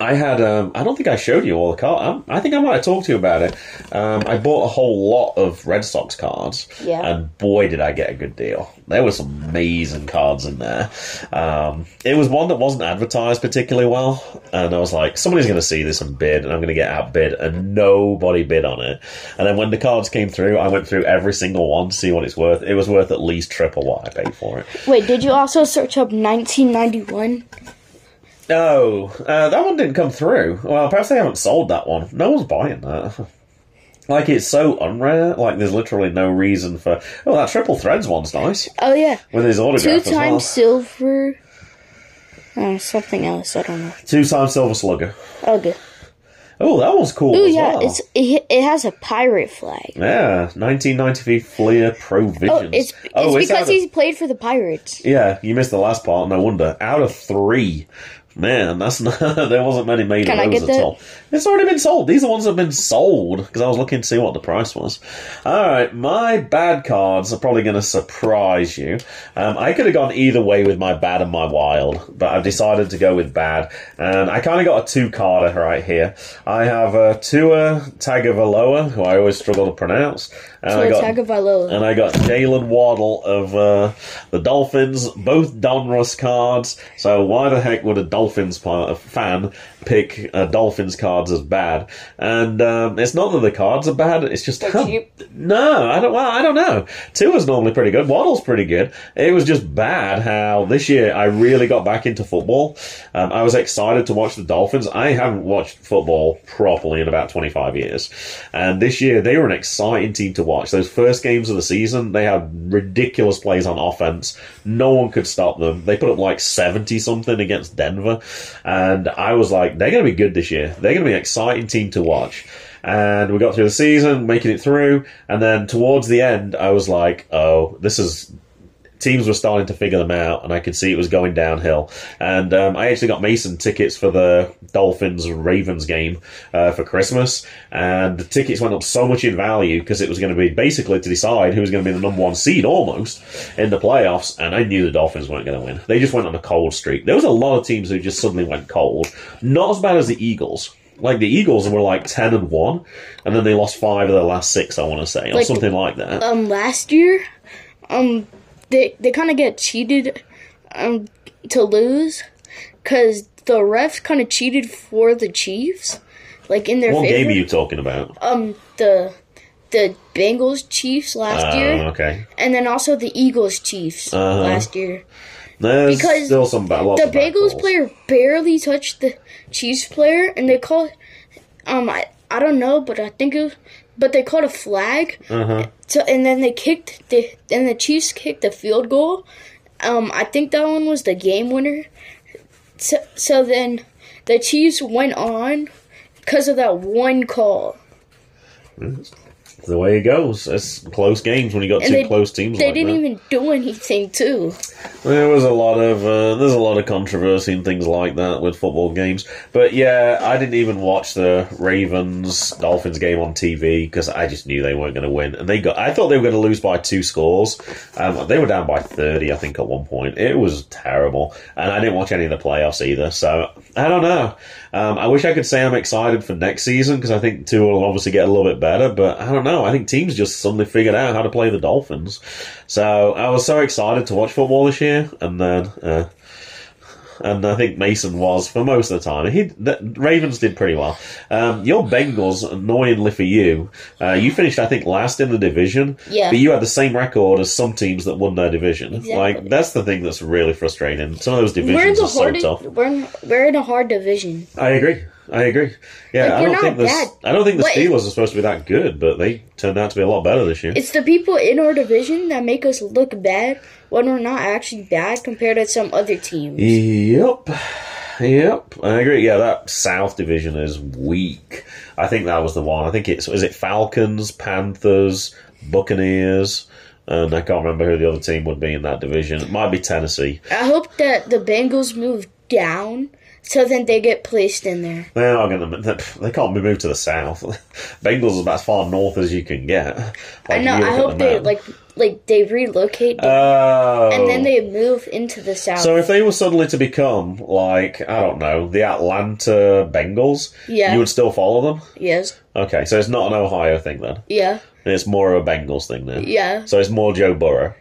[0.00, 0.40] I had.
[0.40, 2.02] Um, I don't think I showed you all the cards.
[2.02, 3.54] Um, I think I might have talked to you about it.
[3.92, 7.00] Um, I bought a whole lot of Red Sox cards, Yeah.
[7.06, 8.70] and boy, did I get a good deal.
[8.88, 10.90] There were some amazing cards in there.
[11.32, 15.56] Um, it was one that wasn't advertised particularly well, and I was like, somebody's going
[15.58, 18.80] to see this and bid, and I'm going to get outbid, and nobody bid on
[18.80, 19.00] it.
[19.38, 22.12] And then when the cards came through, I went through every single one to see
[22.12, 22.62] what it's worth.
[22.62, 24.66] It was worth at least triple what I paid for it.
[24.86, 27.44] Wait, did you also search up 1991?
[28.48, 30.60] No, uh, that one didn't come through.
[30.62, 32.08] Well, perhaps they haven't sold that one.
[32.12, 33.26] No one's buying that.
[34.08, 35.36] Like it's so unrare.
[35.36, 37.00] Like there's literally no reason for.
[37.26, 40.38] Oh, that triple threads one's nice Oh yeah, with his two autograph as times well.
[40.40, 41.40] silver.
[42.54, 43.56] Uh, something else.
[43.56, 43.92] I don't know.
[44.06, 45.12] Two times silver slugger.
[45.42, 45.74] Oh good.
[46.60, 47.80] Oh, that one's cool Oh yeah, well.
[47.84, 49.94] it's it, it has a pirate flag.
[49.96, 52.50] yeah, 1993 Fleer Pro Visions.
[52.52, 55.04] Oh, it's it's Oh, because of- he's played for the Pirates.
[55.04, 56.28] Yeah, you missed the last part.
[56.28, 56.76] No wonder.
[56.80, 57.88] Out of three,
[58.36, 59.18] man, that's not.
[59.18, 60.82] there wasn't many made Can of those at that?
[60.82, 60.98] all.
[61.32, 62.06] It's already been sold.
[62.06, 64.34] These are the ones that have been sold because I was looking to see what
[64.34, 65.00] the price was.
[65.44, 68.98] All right, my bad cards are probably going to surprise you.
[69.34, 72.44] Um, I could have gone either way with my bad and my wild, but I've
[72.44, 73.72] decided to go with bad.
[73.98, 76.14] And I kind of got a two carder right here.
[76.46, 80.32] I have uh, Tua Tagovailoa, who I always struggle to pronounce.
[80.66, 81.72] And I got Tagovailoa.
[81.72, 83.92] and I got Jaylen Waddle of uh,
[84.30, 86.80] the Dolphins, both Donruss cards.
[86.96, 89.52] So why the heck would a Dolphins fan
[89.86, 91.88] pick uh, Dolphins cards as bad?
[92.18, 95.10] And um, it's not that the cards are bad; it's just They're how- cheap.
[95.32, 96.12] no, I don't.
[96.12, 96.86] Well, I don't know.
[97.14, 98.08] Tua's normally pretty good.
[98.08, 98.92] Waddle's pretty good.
[99.14, 102.76] It was just bad how this year I really got back into football.
[103.14, 104.86] Um, I was excited to watch the Dolphins.
[104.88, 108.10] I haven't watched football properly in about 25 years,
[108.52, 110.70] and this year they were an exciting team to watch.
[110.72, 114.38] Those first games of the season, they had ridiculous plays on offense.
[114.64, 115.84] No one could stop them.
[115.84, 118.20] They put up like 70 something against Denver,
[118.64, 120.68] and I was like, they're going to be good this year.
[120.80, 122.46] They're going to be an exciting team to watch
[122.86, 126.70] and we got through the season, making it through, and then towards the end, I
[126.70, 128.32] was like, "Oh, this is."
[128.98, 131.90] Teams were starting to figure them out, and I could see it was going downhill.
[132.18, 136.18] And um, I actually got Mason tickets for the Dolphins Ravens game
[136.54, 140.18] uh, for Christmas, and the tickets went up so much in value because it was
[140.18, 142.64] going to be basically to decide who was going to be the number one seed
[142.64, 143.22] almost
[143.58, 144.38] in the playoffs.
[144.38, 145.80] And I knew the Dolphins weren't going to win.
[145.86, 147.04] They just went on a cold streak.
[147.04, 149.06] There was a lot of teams who just suddenly went cold.
[149.42, 150.74] Not as bad as the Eagles.
[150.98, 152.82] Like the Eagles were like ten and one,
[153.26, 154.78] and then they lost five of their last six.
[154.78, 156.22] I want to say, or Like- something like that.
[156.22, 157.22] Um, last year,
[157.90, 158.26] um,
[158.70, 160.22] they they kind of get cheated,
[160.74, 161.06] um,
[161.50, 162.22] to lose,
[162.84, 166.00] cause the refs kind of cheated for the Chiefs,
[166.48, 167.16] like in their what favor.
[167.18, 168.16] game are you talking about?
[168.20, 169.14] Um, the
[169.70, 171.72] the Bengals Chiefs last year.
[171.72, 172.26] Oh, year, okay.
[172.38, 174.40] and then also the Eagles Chiefs Uh-huh.
[174.42, 175.04] last year.
[175.58, 176.66] There's Because still some.
[176.66, 179.16] The Bengals player barely touched the
[179.50, 180.90] Chiefs player, and they called.
[181.66, 183.44] Um, I I don't know, but I think it.
[183.44, 183.54] Was,
[183.98, 185.18] but they called a flag.
[185.28, 185.66] Uh-huh.
[185.86, 189.26] So and then they kicked the and the Chiefs kicked the field goal.
[189.80, 191.84] Um, I think that one was the game winner.
[192.76, 193.84] So so then
[194.26, 195.68] the Chiefs went on
[196.16, 197.76] because of that one call.
[199.66, 200.46] The way it goes.
[200.46, 202.58] It's close games when you got And two they- close teams.
[202.58, 202.74] Like that.
[202.74, 203.06] They like didn't that.
[203.08, 204.52] even do anything too.
[205.02, 208.40] There was a lot of uh, there's a lot of controversy and things like that
[208.42, 209.26] with football games.
[209.52, 214.46] But yeah, I didn't even watch the Ravens Dolphins game on TV because I just
[214.46, 215.78] knew they weren't going to win, and they got.
[215.78, 217.60] I thought they were going to lose by two scores.
[217.96, 220.18] Um, they were down by thirty, I think, at one point.
[220.18, 223.10] It was terrible, and I didn't watch any of the playoffs either.
[223.10, 224.34] So I don't know.
[224.76, 227.66] Um, I wish I could say I'm excited for next season because I think Tua
[227.66, 229.64] will obviously get a little bit better, but I don't know.
[229.64, 232.20] I think teams just suddenly figured out how to play the Dolphins.
[232.66, 235.66] So I was so excited to watch football this year, and then.
[235.82, 236.08] Uh,
[237.20, 239.30] and I think Mason was for most of the time.
[239.30, 240.98] He the Ravens did pretty well.
[241.30, 245.96] Um, your Bengals, annoyingly for you, uh, you finished I think last in the division.
[246.10, 246.30] Yeah.
[246.30, 248.94] But you had the same record as some teams that won their division.
[248.94, 249.16] Exactly.
[249.16, 251.16] Like that's the thing that's really frustrating.
[251.16, 252.40] Some of those divisions are so hard.
[252.40, 252.62] tough.
[252.62, 254.46] We're in, we're in a hard division.
[254.56, 255.04] I agree.
[255.30, 255.74] I agree.
[256.12, 257.10] Yeah, Like, I don't think the.
[257.24, 259.78] I don't think the But- Steelers are supposed to be that good, but they turned
[259.78, 260.72] out to be a lot better this year.
[260.76, 264.82] It's the people in our division that make us look bad when we're not actually
[264.84, 266.60] bad compared to some other teams.
[266.60, 267.48] Yep.
[268.20, 268.74] Yep.
[268.82, 269.26] I agree.
[269.26, 271.64] Yeah, that South division is weak.
[271.98, 272.86] I think that was the one.
[272.88, 275.34] I think it's is it Falcons, Panthers,
[275.70, 276.66] Buccaneers,
[277.06, 279.42] and I can't remember who the other team would be in that division.
[279.42, 280.40] It might be Tennessee.
[280.50, 283.10] I hope that the Bengals move down
[283.48, 285.06] so then they get placed in there.
[285.14, 286.18] They are going to.
[286.20, 287.40] They can't be moved to the south.
[288.02, 289.96] Bengals is about as far north as you can get.
[290.48, 290.74] I Like, know.
[290.74, 291.62] I hope they like
[291.98, 294.10] like they relocate Oh.
[294.12, 295.78] and then they move into the south.
[295.80, 300.92] So if they were suddenly to become like I don't know the Atlanta Bengals, Yeah.
[300.92, 301.82] you would still follow them.
[301.98, 302.38] yes.
[302.54, 304.22] Okay, so it's not an Ohio thing then.
[304.28, 304.58] Yeah.
[304.84, 306.24] It's more of a Bengals thing then.
[306.26, 306.64] Yeah.
[306.66, 307.74] So it's more Joe Burrow.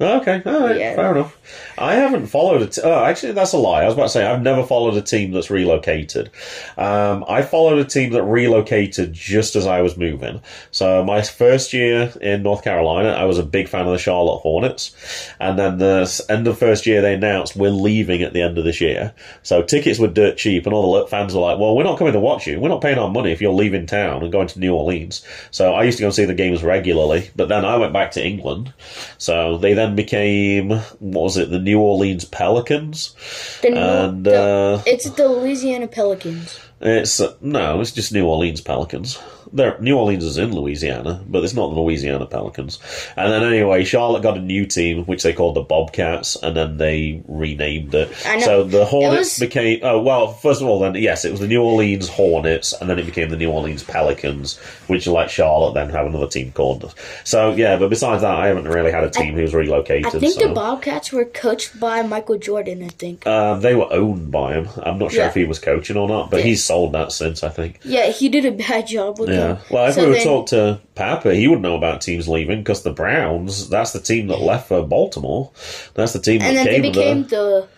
[0.00, 0.96] Okay, all right, Yeah.
[0.96, 1.38] fair enough.
[1.78, 2.78] I haven't followed it.
[2.82, 3.82] Oh, actually, that's a lie.
[3.82, 6.30] I was about to say I've never followed a team that's relocated.
[6.76, 10.42] Um, I followed a team that relocated just as I was moving.
[10.70, 14.40] So my first year in North Carolina, I was a big fan of the Charlotte
[14.40, 14.94] Hornets,
[15.40, 18.64] and then the end of first year they announced we're leaving at the end of
[18.64, 19.14] this year.
[19.42, 22.12] So tickets were dirt cheap, and all the fans were like, "Well, we're not coming
[22.12, 22.60] to watch you.
[22.60, 25.74] We're not paying our money if you're leaving town and going to New Orleans." So
[25.74, 28.24] I used to go and see the games regularly, but then I went back to
[28.24, 28.72] England.
[29.18, 33.14] So they then became what was it, the New Orleans Pelicans,
[33.62, 36.58] The New- and the- uh, it's the Louisiana Pelicans.
[36.80, 39.18] it's uh, no, it's just New Orleans Pelicans.
[39.52, 42.78] New Orleans is in Louisiana, but it's not the Louisiana Pelicans.
[43.16, 46.78] And then anyway, Charlotte got a new team which they called the Bobcats, and then
[46.78, 48.14] they renamed it.
[48.44, 49.80] So the Hornets was- became.
[49.82, 52.98] Oh well, first of all, then yes, it was the New Orleans Hornets, and then
[52.98, 56.94] it became the New Orleans Pelicans, which let Charlotte then have another team called.
[57.24, 60.06] So yeah, but besides that, I haven't really had a team who's relocated.
[60.06, 60.48] I think so.
[60.48, 62.82] the Bobcats were coached by Michael Jordan.
[62.82, 63.26] I think.
[63.26, 64.68] Um, they were owned by him.
[64.82, 65.28] I'm not sure Yeah.
[65.28, 66.46] if he was coaching or not, but Yeah.
[66.46, 67.78] he's sold that since I think.
[67.84, 69.41] Yeah, he did a bad job with Yeah.
[69.48, 69.58] Them.
[69.70, 72.58] Well, if So we were then- talked to Papa, he would know about teams leaving
[72.60, 75.50] because the Browns, that's the team that left for Baltimore.
[75.94, 77.68] That's the team and that then they came became the,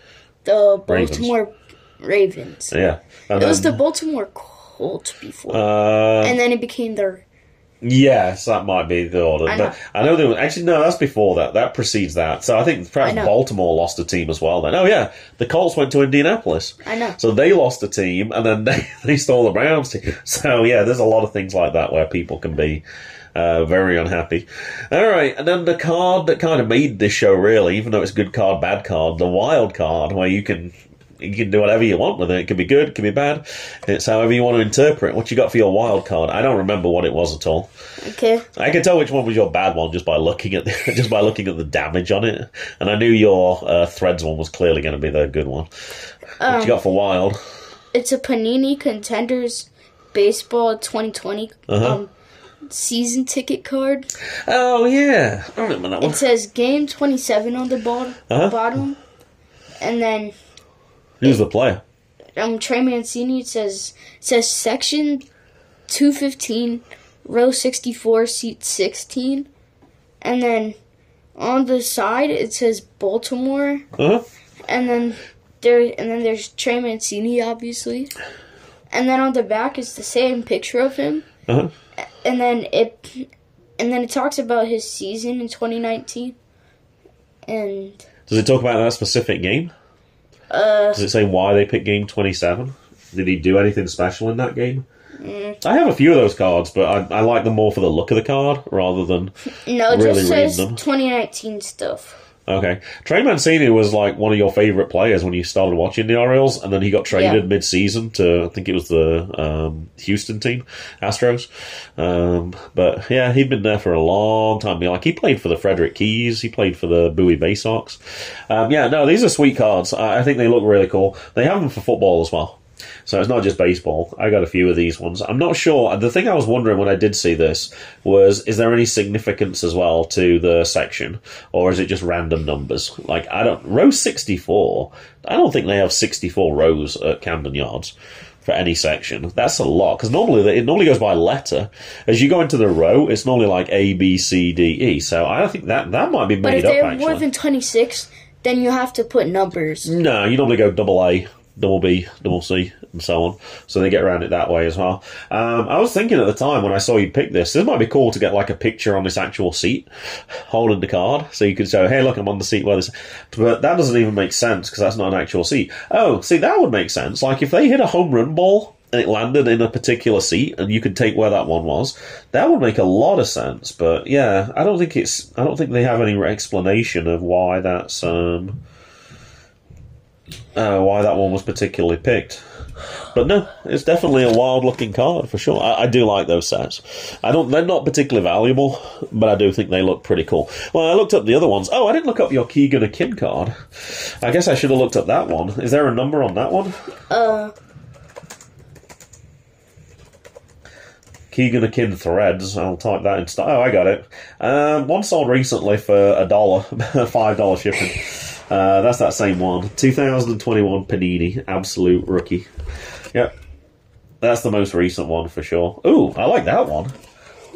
[0.43, 1.53] the the Baltimore
[1.99, 2.71] Ravens.
[2.75, 2.99] Yeah.
[3.29, 7.25] And It was the Baltimore Colts before, uh, and then it became their.
[7.81, 9.47] Yes, that might be the order.
[9.47, 9.77] I but know.
[9.93, 11.53] I know there was, actually, no, that's before that.
[11.53, 12.43] That precedes that.
[12.43, 13.25] So I think perhaps I.
[13.25, 14.75] Baltimore lost a team as well then.
[14.75, 15.13] Oh, yeah.
[15.37, 16.75] The Colts went to Indianapolis.
[16.85, 17.15] I know.
[17.17, 20.13] So they lost a team, and then they, they stole the Browns team.
[20.25, 22.83] So yeah, there's a lot of things like that where people can be
[23.35, 24.47] uh, very unhappy.
[24.91, 28.01] All right, and then the card that kind of made this show really, even though
[28.01, 30.71] it's good card, bad card, the wild card, where you can
[31.19, 32.39] you can do whatever you want with it.
[32.39, 33.47] It can be good, it can be bad.
[33.87, 35.15] It's however you want to interpret.
[35.15, 36.29] What you got for your wild card?
[36.29, 37.69] I don't remember what it was at all.
[38.09, 38.41] Okay.
[38.57, 41.09] I can tell which one was your bad one just by looking at the, just
[41.09, 42.49] by looking at the damage on it,
[42.79, 45.65] and I knew your uh, threads one was clearly going to be the good one.
[46.37, 47.39] What Um, you got for wild?
[47.93, 49.69] It's a Panini Contenders
[50.13, 51.95] Baseball 2020 Uh-huh.
[51.95, 52.09] um,
[52.69, 54.05] season ticket card.
[54.47, 56.11] Oh yeah, I remember that one.
[56.11, 58.49] It says Game 27 on the bottom, Uh-huh.
[58.49, 58.97] bottom,
[59.81, 60.33] and then
[61.19, 61.81] Who's the player?
[62.37, 63.39] um Trey Mancini.
[63.39, 65.21] It says says Section
[65.87, 66.81] 215,
[67.25, 69.47] row 64, seat 16,
[70.21, 70.73] and then
[71.35, 74.23] on the side it says Baltimore, Uh huh.
[74.67, 75.15] and then
[75.61, 78.09] there and then there's Trey Mancini, obviously,
[78.91, 81.69] and then on the back is the same picture of him, Uh-huh.
[82.25, 83.29] and then it
[83.79, 86.35] and then it talks about his season in 2019,
[87.47, 89.71] and Does it talk about that specific game?
[90.51, 92.73] Uh Does it say why they picked game twenty seven?
[93.13, 94.85] Did he do anything special in that game?
[95.17, 95.65] Mm.
[95.65, 97.89] I have a few of those cards, but I, I like them more for the
[97.89, 99.31] look of the card rather than
[99.65, 100.75] no, it Really just says them.
[100.75, 102.24] 2019 stuff.
[102.47, 102.81] Okay.
[103.03, 106.61] Trey Mancini was like one of your favorite players when you started watching the Orioles,
[106.63, 107.47] and then he got traded Yeah.
[107.47, 110.65] mid season to I think it was the um, Houston team,
[111.01, 111.47] Astros.
[111.97, 114.79] Um, but yeah, he'd been there for a long time.
[114.79, 117.97] Like he played for the Frederick Keys, he played for the Bowie Bay Sox.
[118.49, 119.93] Um, yeah, no, these are sweet cards.
[119.93, 121.17] I, I think they look really cool.
[121.33, 122.59] They have them for football as well.
[123.05, 124.13] So it's not just baseball.
[124.19, 125.21] I got a few of these ones.
[125.21, 125.95] I'm not sure.
[125.97, 129.63] The thing I was wondering when I did see this was, is there any significance
[129.63, 131.19] as well to the section,
[131.51, 132.97] or is it just random numbers?
[132.99, 134.91] Like I don't row 64.
[135.27, 137.93] I don't think they have 64 rows at Camden Yards.
[138.41, 139.29] for any section.
[139.33, 141.71] That's a lot because normally it normally goes by letter.
[142.05, 144.99] As you go into the row, it's normally like A, B, C, D, E.
[144.99, 146.71] So I think that that might be But made if up.
[146.71, 147.07] they have actually.
[147.07, 148.11] more than 26,
[148.43, 149.89] then you have to put numbers.
[149.89, 153.37] No, you normally go double A, double B, double C, and so on.
[153.67, 155.03] So they get around it that way as well.
[155.31, 157.79] Um, I was thinking at the time when I saw you pick this, this might
[157.79, 159.87] be cool to get like a picture on this actual seat,
[160.47, 162.91] holding the card, so you could show, hey, look, I'm on the seat where this.
[163.37, 165.71] But that doesn't even make sense because that's not an actual seat.
[165.91, 167.23] Oh, see, that would make sense.
[167.23, 168.73] Like if they hit a home run ball.
[168.93, 171.99] And it landed in a particular seat, and you could take where that one was.
[172.31, 175.33] That would make a lot of sense, but yeah, I don't think it's.
[175.37, 178.61] I don't think they have any explanation of why that's um,
[180.55, 182.43] uh, why that one was particularly picked.
[183.13, 185.61] But no, it's definitely a wild looking card for sure.
[185.61, 186.81] I, I do like those sets.
[187.23, 187.49] I don't.
[187.49, 190.49] They're not particularly valuable, but I do think they look pretty cool.
[190.73, 191.69] Well, I looked up the other ones.
[191.71, 193.55] Oh, I didn't look up your Keegan Akin card.
[194.21, 195.49] I guess I should have looked up that one.
[195.61, 196.73] Is there a number on that one?
[197.09, 197.51] Uh,
[201.31, 202.57] Keegan Akin threads.
[202.57, 203.27] I'll type that in.
[203.27, 204.07] St- oh, I got it.
[204.39, 206.61] Um, one sold recently for a dollar,
[207.07, 207.91] five dollar shipping.
[208.49, 209.69] Uh, that's that same one.
[209.75, 212.45] 2021 Panini, absolute rookie.
[213.13, 213.35] Yep,
[214.19, 215.81] that's the most recent one for sure.
[215.85, 216.91] Ooh, I like that one.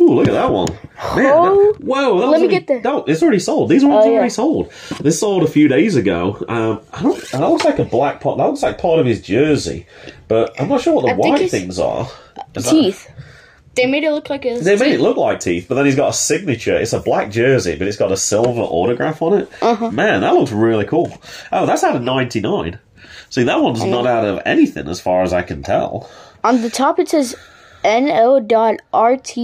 [0.01, 0.69] Ooh, look at that one.
[0.71, 2.19] Man, Oh, that, whoa!
[2.21, 3.69] That let me already- get No, it's already sold.
[3.69, 4.71] These ones Oh, are already sold.
[5.01, 6.43] This sold a few days ago.
[6.47, 7.31] Um, I don't.
[7.31, 8.37] That looks like a black part.
[8.37, 9.85] That looks like part of his jersey,
[10.29, 12.07] but I'm not sure what the I white things are.
[12.55, 13.11] Is that- teeth.
[13.79, 14.59] They made it look like a.
[14.59, 16.75] they made it look like teeth, but then he's got a signature.
[16.75, 19.49] It's a black jersey, but it's got a silver autograph on it.
[19.61, 19.91] Uh-huh.
[19.91, 21.17] Man, that looks really cool.
[21.51, 22.79] Oh, that's out of 99.
[23.29, 26.09] See, that one's not out of anything as far as I can tell.
[26.43, 27.35] On the top, it says
[27.83, 29.37] no.rt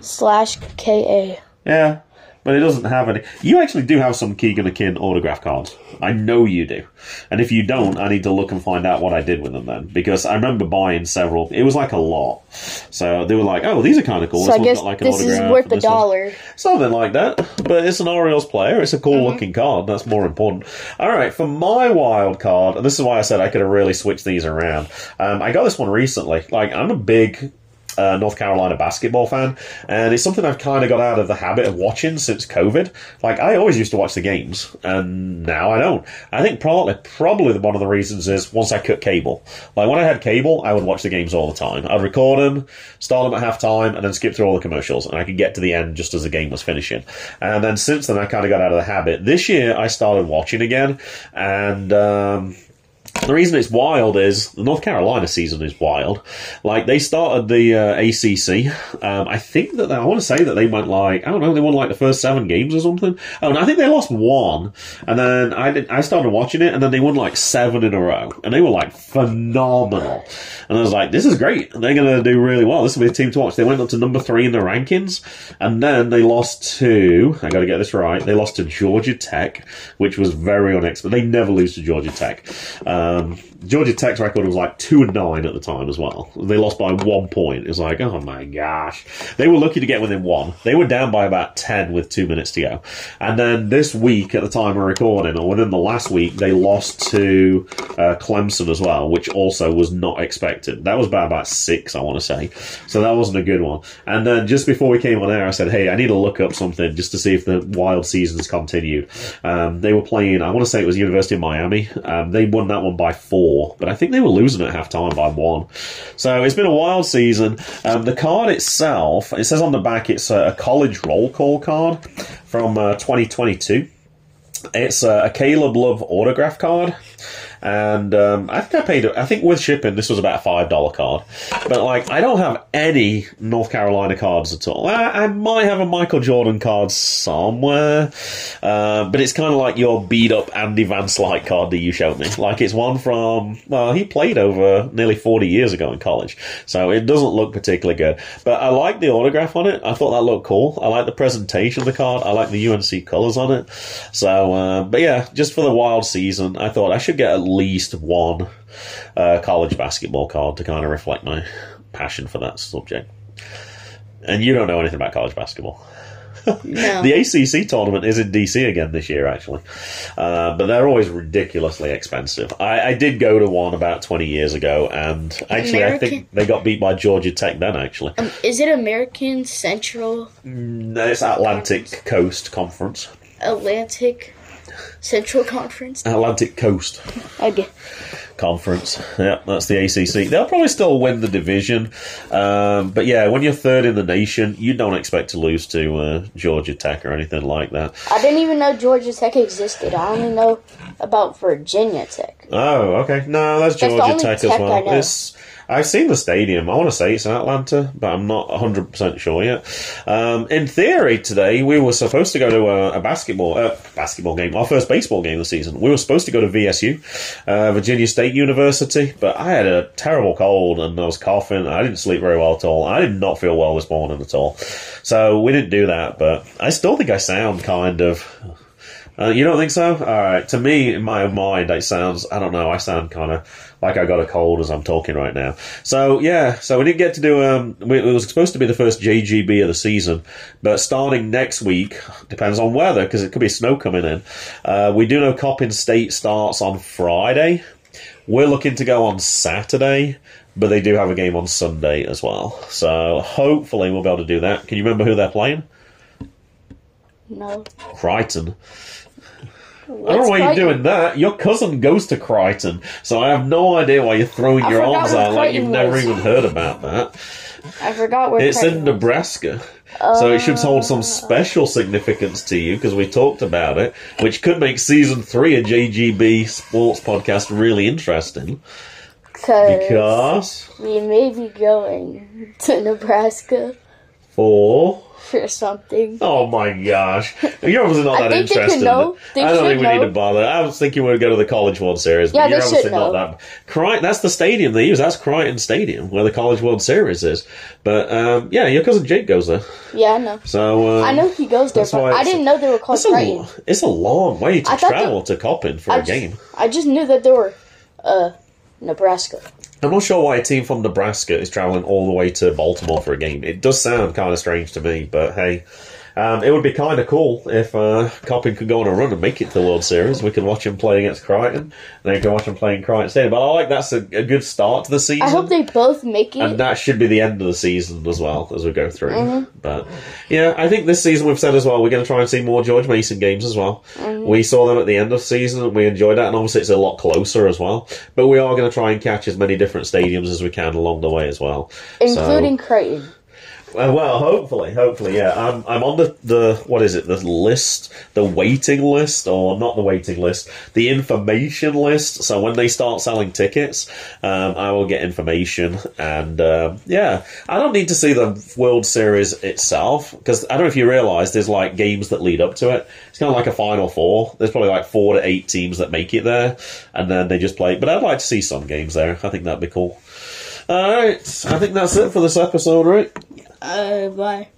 [0.00, 1.36] slash ka.
[1.64, 2.00] Yeah,
[2.44, 3.22] but it doesn't have any.
[3.42, 5.76] You actually do have some Keegan Akin autograph cards.
[6.00, 6.86] I know you do.
[7.30, 9.52] And if you don't, I need to look and find out what I did with
[9.52, 9.86] them then.
[9.86, 11.48] Because I remember buying several.
[11.50, 12.42] It was like a lot.
[12.52, 14.46] So they were like, oh, these are kind of cool.
[14.46, 16.32] So This I guess like this is worth a dollar.
[16.56, 17.36] Something like that.
[17.64, 18.80] But it's an Orioles player.
[18.80, 19.86] It's a cool looking card.
[19.86, 20.64] That's more important.
[20.98, 23.70] All right, for my wild card, and this is why I said I could have
[23.70, 24.88] really switched these around.
[25.18, 26.44] Um, I got this one recently.
[26.50, 27.52] Like, I'm a big
[27.98, 29.56] uh, North Carolina basketball fan,
[29.88, 32.92] and it's something I've kind of got out of the habit of watching since COVID.
[33.22, 36.06] Like, I always used to watch the games, and now I don't.
[36.32, 39.42] I think probably probably one of the reasons is once I cut cable.
[39.76, 41.86] Like when I had cable, I would watch the games all the time.
[41.88, 42.66] I'd record them,
[43.00, 45.36] start them at half time, and then skip through all the commercials, and I could
[45.36, 47.04] get to the end just as the game was finishing.
[47.40, 49.24] And then since then, I kind of got out of the habit.
[49.24, 50.98] This year, I started watching again,
[51.34, 51.92] and.
[51.92, 52.56] Um,
[53.26, 56.22] the reason it's wild is the North Carolina season is wild.
[56.64, 59.02] Like they started the uh, ACC.
[59.02, 61.40] Um, I think that they, I want to say that they went like I don't
[61.40, 63.18] know they won like the first seven games or something.
[63.42, 64.72] Oh, and I think they lost one,
[65.06, 67.94] and then I did, I started watching it, and then they won like seven in
[67.94, 70.24] a row, and they were like phenomenal.
[70.68, 71.72] And I was like, this is great.
[71.72, 72.82] They're going to do really well.
[72.82, 73.56] This will be a team to watch.
[73.56, 75.22] They went up to number three in the rankings,
[75.60, 78.24] and then they lost to I got to get this right.
[78.24, 79.66] They lost to Georgia Tech,
[79.96, 81.16] which was very unexpected.
[81.16, 82.46] They never lose to Georgia Tech.
[82.86, 82.97] Um,
[83.66, 86.30] Georgia Tech's record was like two and nine at the time as well.
[86.36, 87.66] They lost by one point.
[87.66, 89.04] It's like, oh my gosh,
[89.36, 90.54] they were lucky to get within one.
[90.62, 92.82] They were down by about ten with two minutes to go.
[93.20, 96.52] And then this week, at the time of recording, or within the last week, they
[96.52, 97.66] lost to
[97.98, 100.84] uh, Clemson as well, which also was not expected.
[100.84, 102.50] That was about about six, I want to say.
[102.86, 103.82] So that wasn't a good one.
[104.06, 106.40] And then just before we came on air, I said, hey, I need to look
[106.40, 109.08] up something just to see if the wild seasons continued.
[109.42, 111.88] Um, they were playing, I want to say it was University of Miami.
[112.04, 115.14] Um, they won that one by four, but I think they were losing at halftime
[115.14, 115.66] by one.
[116.16, 117.58] So it's been a wild season.
[117.84, 121.60] Um, the card itself, it says on the back it's a, a college roll call
[121.60, 122.04] card
[122.44, 123.88] from uh, 2022.
[124.74, 126.96] It's uh, a Caleb Love autograph card.
[127.62, 129.06] And um, I think I paid.
[129.06, 131.24] I think with shipping, this was about a five dollar card.
[131.68, 134.86] But like, I don't have any North Carolina cards at all.
[134.86, 138.12] I, I might have a Michael Jordan card somewhere,
[138.62, 141.92] uh, but it's kind of like your beat up Andy Van Slyke card that you
[141.92, 142.28] showed me.
[142.38, 146.90] Like it's one from well, he played over nearly forty years ago in college, so
[146.90, 148.20] it doesn't look particularly good.
[148.44, 149.82] But I like the autograph on it.
[149.84, 150.78] I thought that looked cool.
[150.80, 152.22] I like the presentation of the card.
[152.22, 153.70] I like the UNC colors on it.
[154.12, 157.94] So, uh, but yeah, just for the wild season, I thought I should get least
[157.94, 158.46] one
[159.16, 161.44] uh, college basketball card to kind of reflect my
[161.92, 163.10] passion for that subject.
[164.22, 165.84] And you don't know anything about college basketball.
[166.64, 167.02] No.
[167.02, 169.60] The ACC tournament is in DC again this year, actually,
[170.16, 172.52] uh, but they're always ridiculously expensive.
[172.58, 176.46] I, I did go to one about twenty years ago, and actually, I think they
[176.46, 177.76] got beat by Georgia Tech then.
[177.76, 183.08] Actually, Um, is it American Central no, it's Atlantic Coast Conference.
[183.40, 184.32] Atlantic
[185.00, 186.04] Central Conference?
[186.06, 187.00] Atlantic Coast.
[187.40, 187.68] Okay.
[188.36, 189.02] conference.
[189.18, 190.30] Yeah, that's the ACC.
[190.30, 191.90] They'll probably still win the division,
[192.30, 195.96] um, but yeah, when you're third in the nation, you don't expect to lose to
[195.96, 197.94] uh, Georgia Tech or anything like that.
[198.10, 199.92] I didn't even know Georgia Tech existed.
[199.94, 200.60] I only know
[201.00, 202.46] about Virginia Tech.
[202.52, 203.24] Oh, okay.
[203.26, 205.42] No, that's That's Georgia Tech, Tech as well.
[205.68, 206.70] I've seen the stadium.
[206.70, 209.66] I want to say it's in Atlanta, but I'm not 100% sure yet.
[210.06, 214.34] Um, in theory, today, we were supposed to go to a, a basketball uh, basketball
[214.34, 215.80] game, our first baseball game of the season.
[215.80, 217.00] We were supposed to go to VSU,
[217.46, 221.66] uh, Virginia State University, but I had a terrible cold and I was coughing.
[221.66, 222.84] I didn't sleep very well at all.
[222.84, 224.56] I did not feel well this morning at all.
[225.02, 228.26] So we didn't do that, but I still think I sound kind of
[229.18, 229.94] uh, you don't think so?
[229.96, 230.48] All right.
[230.48, 232.26] To me, in my mind, it sounds.
[232.30, 232.70] I don't know.
[232.70, 235.56] I sound kind of like I got a cold as I'm talking right now.
[235.82, 236.54] So yeah.
[236.60, 237.42] So we didn't get to do.
[237.42, 240.22] Um, we- it was supposed to be the first JGB of the season,
[240.62, 244.22] but starting next week depends on weather because it could be snow coming in.
[244.64, 247.62] Uh, we do know Coppin State starts on Friday.
[248.26, 250.18] We're looking to go on Saturday,
[250.56, 252.60] but they do have a game on Sunday as well.
[252.68, 254.66] So hopefully we'll be able to do that.
[254.66, 255.62] Can you remember who they're playing?
[257.30, 257.64] No.
[257.78, 258.54] Creighton.
[259.84, 261.16] I don't know why you're doing that.
[261.16, 264.82] Your cousin goes to Creighton, so I have no idea why you're throwing I your
[264.82, 267.16] arms out like you've Creighton never even heard about that.
[267.80, 268.94] I forgot where It's Creighton in was.
[268.94, 269.62] Nebraska.
[269.98, 270.86] So it should hold Uh.
[270.86, 275.56] some special significance to you because we talked about it, which could make season three
[275.56, 278.60] of JGB Sports Podcast really interesting.
[279.32, 283.74] Cause Because we may be going to Nebraska
[284.30, 286.18] for for something.
[286.20, 287.34] Oh my gosh.
[287.62, 288.78] You're obviously not I that think they interested.
[288.78, 289.16] should know.
[289.34, 290.44] They I don't should think we need to bother.
[290.44, 292.64] I was thinking we would go to the College World Series, but Yeah, you're they
[292.64, 293.12] obviously should not know.
[293.12, 293.40] that.
[293.66, 294.98] Creighton, that's the stadium they use.
[294.98, 297.46] That's Creighton Stadium, where the College World Series is.
[297.84, 299.60] But um, yeah, your cousin Jake goes there.
[299.94, 300.40] Yeah, I know.
[300.44, 302.70] So um, I know he goes there, that's but why I it's- didn't know they
[302.70, 303.46] were called It's a, Creighton.
[303.66, 306.36] it's a long way to I thought travel to Coppin for I a just, game.
[306.56, 307.52] I just knew that they were
[308.04, 308.30] uh
[308.80, 309.40] Nebraska.
[309.82, 313.00] I'm not sure why a team from Nebraska is traveling all the way to Baltimore
[313.00, 313.44] for a game.
[313.44, 315.64] It does sound kind of strange to me, but hey.
[316.18, 319.12] Um, it would be kind of cool if uh, Coppin could go on a run
[319.12, 320.20] and make it to the World Series.
[320.20, 323.08] We could watch him play against Creighton, and then go watch him play in Creighton
[323.08, 323.30] Stadium.
[323.30, 325.22] But I like that's a, a good start to the season.
[325.22, 326.40] I hope they both make it.
[326.40, 329.10] and that should be the end of the season as well as we go through.
[329.12, 329.58] Mm-hmm.
[329.62, 329.86] But
[330.28, 332.42] yeah, I think this season we've said as well we're going to try and see
[332.42, 333.84] more George Mason games as well.
[333.94, 334.26] Mm-hmm.
[334.26, 336.62] We saw them at the end of the season and we enjoyed that, and obviously
[336.62, 337.88] it's a lot closer as well.
[338.16, 340.74] But we are going to try and catch as many different stadiums as we can
[340.74, 343.08] along the way as well, including So, Creighton.
[343.74, 345.32] Uh, well, hopefully, hopefully, yeah.
[345.34, 347.06] I'm I'm on the the what is it?
[347.06, 352.22] The list, the waiting list, or not the waiting list, the information list.
[352.22, 353.90] So when they start selling tickets,
[354.22, 358.86] um, I will get information, and um yeah, I don't need to see the World
[358.86, 362.54] Series itself because I don't know if you realise there's like games that lead up
[362.56, 362.88] to it.
[363.10, 364.34] It's kind of like a Final Four.
[364.38, 366.56] There's probably like four to eight teams that make it there,
[366.94, 367.76] and then they just play.
[367.76, 369.18] But I'd like to see some games there.
[369.22, 370.00] I think that'd be cool.
[370.68, 373.10] All right, I think that's it for this episode, right?
[373.60, 374.48] Uh, bye.